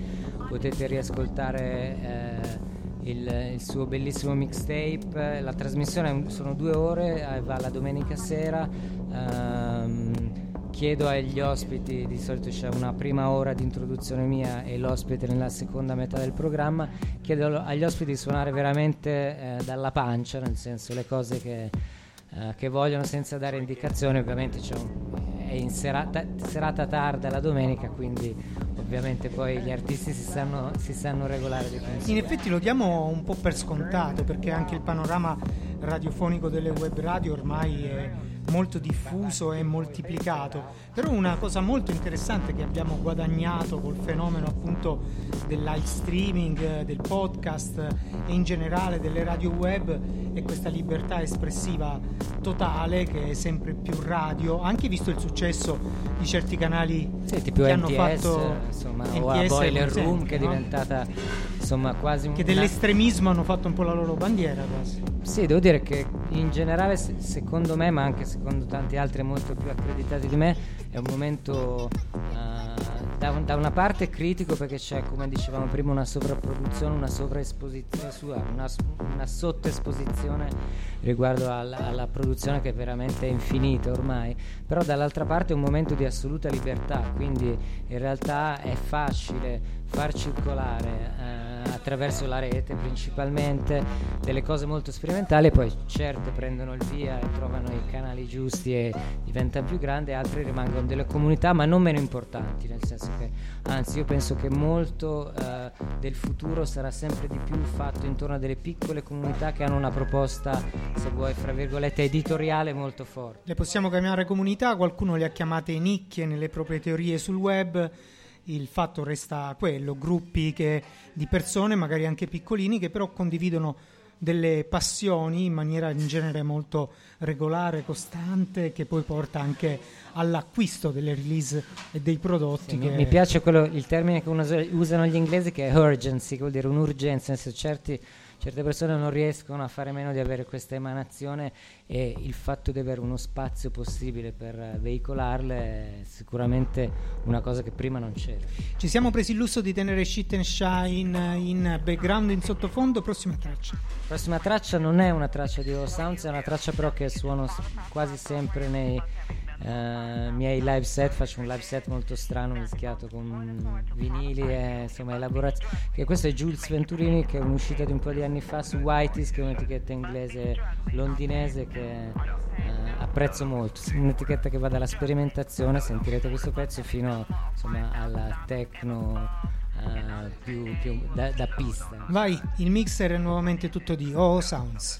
[0.48, 7.60] potete riascoltare eh, il, il, suo bellissimo mixtape, la trasmissione sono due ore, eh, va
[7.60, 8.66] la domenica sera.
[9.10, 10.47] Um,
[10.78, 15.48] chiedo agli ospiti, di solito c'è una prima ora di introduzione mia e l'ospite nella
[15.48, 16.88] seconda metà del programma,
[17.20, 22.54] chiedo agli ospiti di suonare veramente eh, dalla pancia, nel senso le cose che, eh,
[22.56, 28.32] che vogliono senza dare indicazioni, ovviamente un, è in serata, serata, tarda la domenica, quindi
[28.76, 31.80] ovviamente poi gli artisti si sanno, si sanno regolare di
[32.12, 35.36] In effetti lo diamo un po' per scontato perché anche il panorama
[35.80, 38.10] radiofonico delle web radio ormai è
[38.50, 40.86] molto diffuso e moltiplicato.
[40.94, 45.00] Però una cosa molto interessante che abbiamo guadagnato col fenomeno appunto
[45.46, 47.78] del live streaming, del podcast
[48.26, 49.98] e in generale delle radio web
[50.34, 51.98] è questa libertà espressiva
[52.42, 55.78] totale che è sempre più radio, anche visto il successo
[56.18, 60.36] di certi canali sì, che NTS, hanno fatto insomma, NTS o a Boiler Room che
[60.36, 61.06] è diventata
[61.68, 65.02] insomma quasi un che dell'estremismo hanno fatto un po' la loro bandiera quasi.
[65.20, 69.68] Sì, devo dire che in generale secondo me, ma anche secondo tanti altri molto più
[69.68, 70.56] accreditati di me,
[70.90, 75.92] è un momento uh, da, un, da, una parte critico perché c'è, come dicevamo prima,
[75.92, 78.66] una sovrapproduzione, una sovraesposizione, una,
[79.12, 80.48] una sottoesposizione
[81.00, 84.34] riguardo alla, alla, produzione che veramente è infinita ormai,
[84.66, 87.56] però dall'altra parte è un momento di assoluta libertà, quindi
[87.88, 93.82] in realtà è facile far circolare eh, attraverso la rete principalmente
[94.20, 98.94] delle cose molto sperimentali poi certe prendono il via e trovano i canali giusti e
[99.24, 103.30] diventano più grandi, altre rimangono delle comunità ma non meno importanti, nel senso che
[103.62, 108.38] anzi io penso che molto eh, del futuro sarà sempre di più fatto intorno a
[108.38, 110.62] delle piccole comunità che hanno una proposta,
[110.94, 113.40] se vuoi, fra virgolette, editoriale molto forte.
[113.44, 117.90] Le possiamo chiamare comunità, qualcuno le ha chiamate nicchie nelle proprie teorie sul web
[118.54, 123.76] il fatto resta quello, gruppi che, di persone, magari anche piccolini, che però condividono
[124.20, 129.78] delle passioni in maniera in genere molto regolare, costante, che poi porta anche
[130.12, 131.62] all'acquisto delle release
[131.92, 132.78] e dei prodotti.
[132.80, 132.88] Sì.
[132.88, 136.66] Mi piace quello, il termine che usano gli inglesi che è urgency, che vuol dire
[136.66, 138.00] un'urgenza, nel senso certi
[138.38, 141.52] certe persone non riescono a fare meno di avere questa emanazione
[141.86, 146.90] e il fatto di avere uno spazio possibile per veicolarle è sicuramente
[147.24, 148.46] una cosa che prima non c'era.
[148.76, 153.34] Ci siamo presi il lusso di tenere Shit and Shine in background in sottofondo, prossima
[153.34, 153.76] traccia.
[154.06, 157.48] Prossima traccia non è una traccia di O Sounds, è una traccia però che suono
[157.90, 159.02] quasi sempre nei
[159.60, 165.14] uh, miei live set, faccio un live set molto strano mischiato con vinili e insomma
[165.14, 165.72] elaborazioni.
[165.92, 168.76] Che questo è Jules Venturini che è un'uscita di un po' di anni fa su
[168.76, 170.56] Whiteys, che è un'etichetta inglese
[170.92, 172.62] londinese che uh,
[172.98, 173.80] apprezzo molto.
[173.94, 179.56] Un'etichetta che va dalla sperimentazione, sentirete questo pezzo, fino insomma alla techno.
[179.78, 182.04] Uh, più, più da, da, pista.
[182.08, 184.98] Vai, il mixer è nuovamente tutto di Oh Sounds.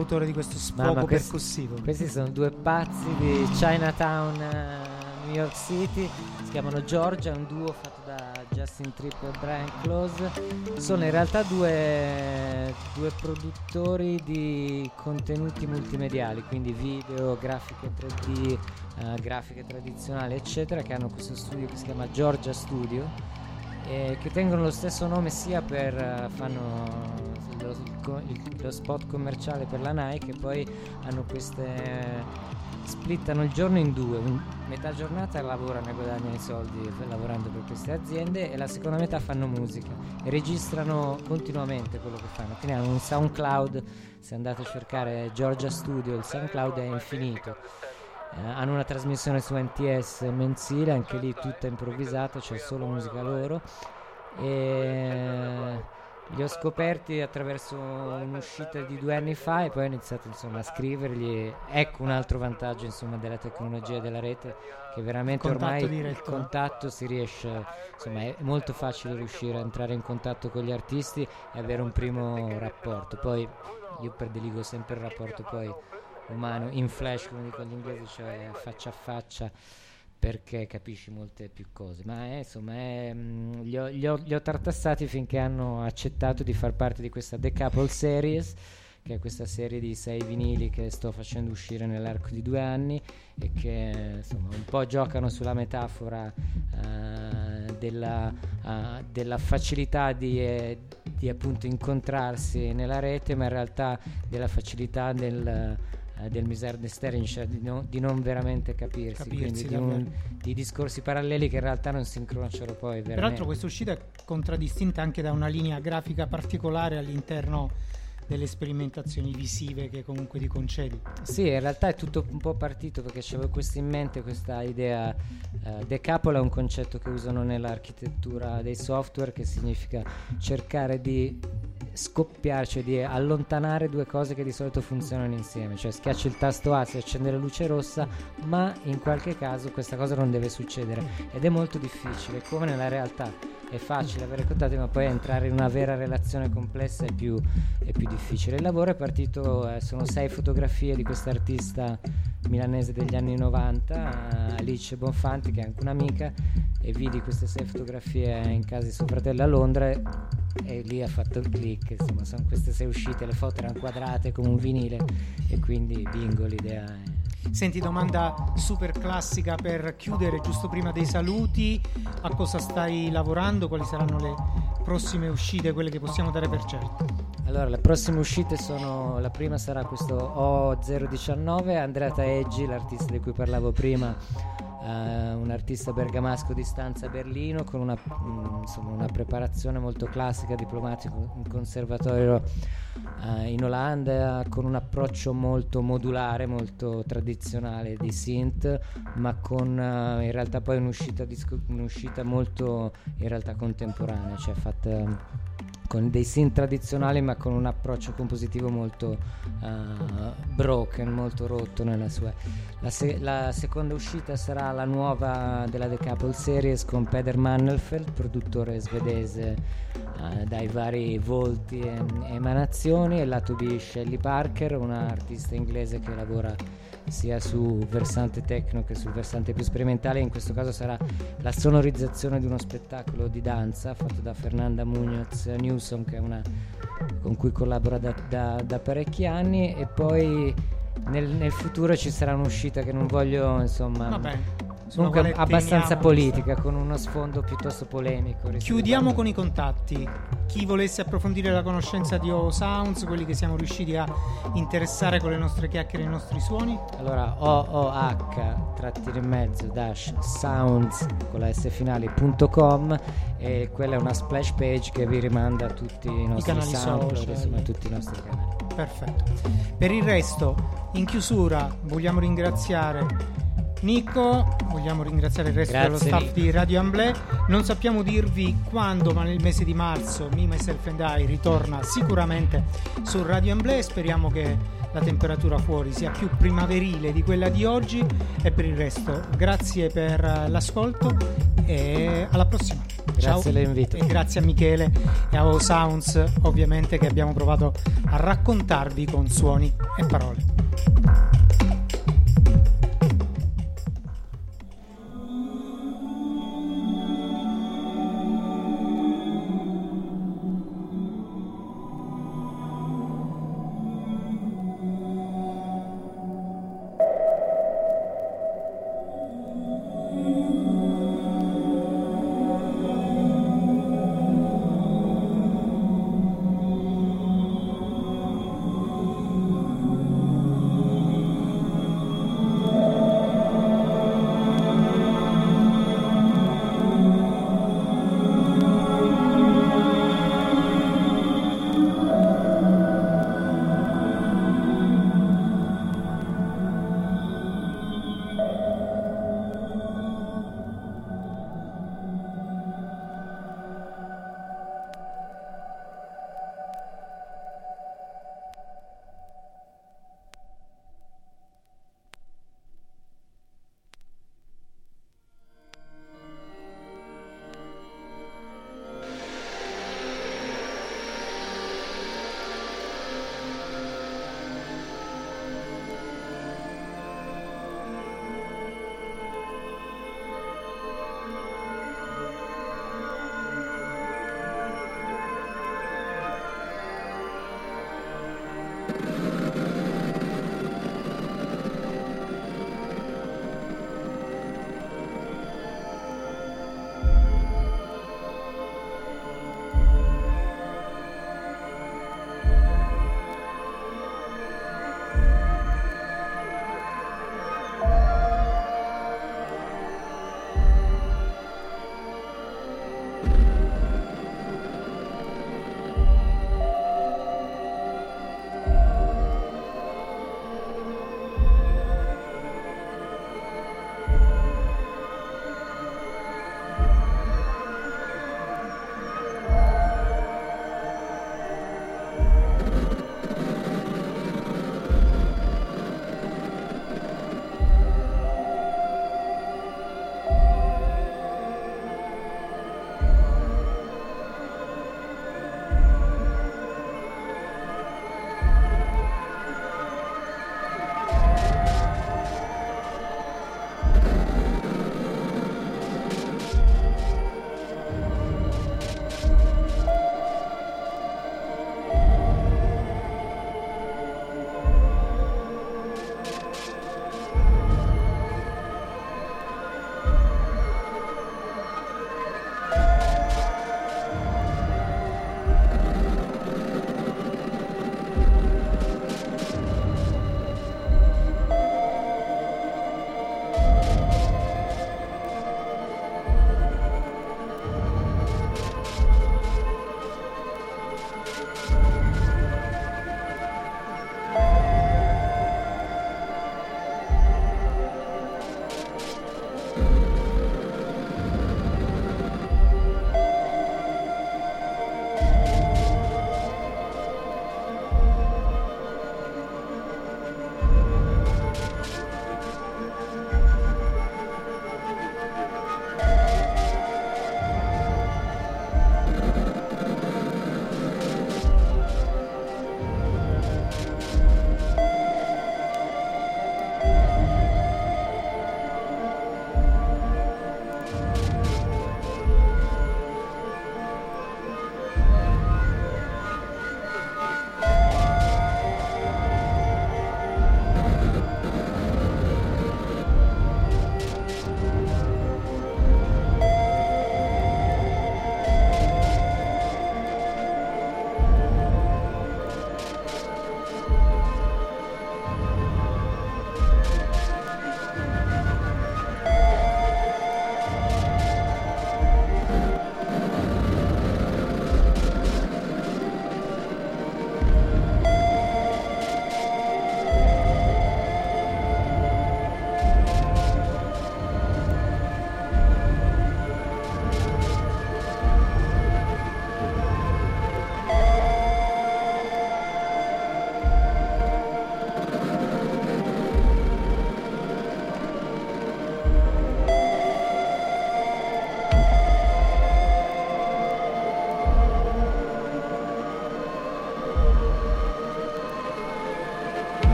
[0.00, 1.76] L'autore di questo sfogo questi, percussivo?
[1.82, 6.08] Questi sono due pazzi di Chinatown, eh, New York City.
[6.44, 10.30] Si chiamano Georgia, è un duo fatto da Justin Tripp e Brian Close.
[10.78, 18.58] Sono in realtà due, due produttori di contenuti multimediali, quindi video, grafiche 3D,
[18.98, 23.38] eh, grafiche tradizionali, eccetera, che hanno questo studio che si chiama Georgia Studio.
[23.86, 26.99] Eh, che tengono lo stesso nome sia per uh, fanno
[28.62, 30.66] lo, spot commerciale per la Nike e poi
[31.04, 32.58] hanno queste
[32.90, 34.20] splittano il giorno in due.
[34.68, 39.20] Metà giornata lavorano e guadagnano i soldi lavorando per queste aziende e la seconda metà
[39.20, 39.90] fanno musica.
[40.24, 42.56] E registrano continuamente quello che fanno.
[42.58, 43.82] Quindi hanno un SoundCloud
[44.18, 47.56] se andate a cercare Georgia Studio il SoundCloud è infinito.
[48.32, 53.60] Eh, hanno una trasmissione su NTS mensile anche lì tutta improvvisata c'è solo musica loro.
[54.38, 55.98] E
[56.34, 60.62] li ho scoperti attraverso un'uscita di due anni fa e poi ho iniziato insomma, a
[60.62, 61.52] scrivergli.
[61.68, 64.54] Ecco un altro vantaggio insomma, della tecnologia e della rete
[64.94, 70.02] che veramente ormai il contatto si riesce, insomma è molto facile riuscire a entrare in
[70.02, 73.16] contatto con gli artisti e avere un primo rapporto.
[73.16, 73.48] Poi
[74.00, 75.72] io prediligo sempre il rapporto poi
[76.28, 79.50] umano in flash come dicono gli inglesi, cioè faccia a faccia
[80.20, 82.02] perché capisci molte più cose.
[82.04, 86.52] Ma è, insomma, mm, li, ho, li, ho, li, ho, tartassati finché hanno accettato di
[86.52, 88.54] far parte di questa Decouple Series,
[89.02, 93.00] che è questa serie di sei vinili che sto facendo uscire nell'arco di due anni
[93.40, 98.30] e che insomma, un po' giocano sulla metafora uh, della,
[98.62, 100.78] uh, della, facilità di, eh,
[101.16, 103.98] di appunto incontrarsi nella rete, ma in realtà
[104.28, 105.78] della facilità del
[106.22, 110.10] eh, del misunderstanding, cioè di, no, di, non veramente capirsi, capirsi quindi di, un,
[110.42, 112.96] di, discorsi paralleli che in realtà non si incrociano poi.
[112.96, 113.14] Veramente.
[113.14, 117.70] Peraltro questa uscita è contraddistinta anche da una linea grafica particolare all'interno
[118.30, 121.00] delle sperimentazioni visive che comunque ti concedi.
[121.22, 125.12] Sì, in realtà è tutto un po' partito perché avevo questo in mente, questa idea.
[125.62, 130.04] Uh, decouple è un concetto che usano nell'architettura dei software che significa
[130.38, 131.40] cercare di
[131.92, 136.74] scoppiare, cioè di allontanare due cose che di solito funzionano insieme, cioè schiacci il tasto
[136.74, 138.06] A, si accende la luce rossa,
[138.44, 141.02] ma in qualche caso questa cosa non deve succedere.
[141.32, 145.52] Ed è molto difficile, come nella realtà è facile avere contatti, ma poi entrare in
[145.52, 147.40] una vera relazione complessa è più,
[147.78, 148.56] è più difficile.
[148.56, 151.98] Il lavoro è partito, eh, sono sei fotografie di questa artista
[152.48, 156.32] milanese degli anni 90, Alice Bonfanti, che è anche un'amica,
[156.82, 159.90] e vidi queste sei fotografie in casa di suo fratello a Londra
[160.64, 164.32] e lì ha fatto il click, insomma sono queste sei uscite, le foto erano quadrate
[164.32, 164.98] come un vinile
[165.48, 171.80] e quindi bingo l'idea è Senti, domanda super classica per chiudere, giusto prima dei saluti,
[172.22, 173.66] a cosa stai lavorando?
[173.66, 174.34] Quali saranno le
[174.84, 177.04] prossime uscite, quelle che possiamo dare per certo?
[177.46, 183.32] Allora, le prossime uscite sono, la prima sarà questo O019, Andrea Taeggi, l'artista di cui
[183.32, 184.14] parlavo prima,
[184.90, 190.06] Uh, un artista bergamasco di stanza a Berlino con una, mh, insomma, una preparazione molto
[190.06, 192.42] classica, diplomatico in conservatorio
[193.22, 198.80] uh, in Olanda, con un approccio molto modulare, molto tradizionale di synth,
[199.14, 204.88] ma con uh, in realtà poi un'uscita, disco- un'uscita molto in realtà contemporanea, cioè fatta
[205.90, 209.18] con dei synth tradizionali ma con un approccio compositivo molto
[209.60, 212.32] uh, broken, molto rotto nella sua.
[212.78, 218.12] La, se- la, seconda uscita sarà la nuova della The Couple Series con Peder Mandelfeld,
[218.12, 219.56] produttore svedese
[220.16, 226.54] uh, dai vari volti e emanazioni, e lato B Shelley Parker, un'artista inglese che lavora
[227.08, 230.20] sia sul versante tecno che sul versante più sperimentale.
[230.20, 230.96] In questo caso sarà
[231.38, 236.40] la sonorizzazione di uno spettacolo di danza fatto da Fernanda Munoz Newsom, che è una
[237.22, 239.74] con cui collabora da, da, da parecchi anni.
[239.74, 240.54] E poi
[241.06, 244.08] nel, nel, futuro ci sarà un'uscita che non voglio insomma.
[244.08, 248.50] Vabbè Comunque abbastanza politica, con uno sfondo piuttosto polemico.
[248.50, 250.08] Chiudiamo con i contatti.
[250.46, 254.04] Chi volesse approfondire la conoscenza di O Sounds, quelli che siamo riusciti a
[254.54, 256.76] interessare con le nostre chiacchiere e i nostri suoni.
[256.98, 262.98] Allora, OOH trattino in mezzo dash sounds con la S finale.com
[263.38, 266.74] e quella è una splash page che vi rimanda a tutti i nostri I canali
[266.74, 268.56] social, insomma, a tutti i nostri canali.
[268.74, 269.24] Perfetto.
[269.78, 270.56] Per il resto,
[270.94, 273.38] in chiusura, vogliamo ringraziare
[273.80, 276.40] Nico, vogliamo ringraziare il resto Grazie, dello staff Nico.
[276.40, 277.12] di Radio Amblè.
[277.48, 282.64] Non sappiamo dirvi quando, ma nel mese di marzo Me, Myself and I ritorna sicuramente
[283.02, 283.80] su Radio Amblè.
[283.80, 284.56] Speriamo che
[284.92, 288.04] la temperatura fuori sia più primaverile di quella di oggi.
[288.42, 291.16] E per il resto, grazie per l'ascolto
[291.64, 292.82] e alla prossima.
[293.16, 293.96] Grazie dell'invito.
[293.96, 294.92] E grazie a Michele
[295.30, 297.72] e a O Sounds, ovviamente, che abbiamo provato
[298.06, 301.69] a raccontarvi con suoni e parole.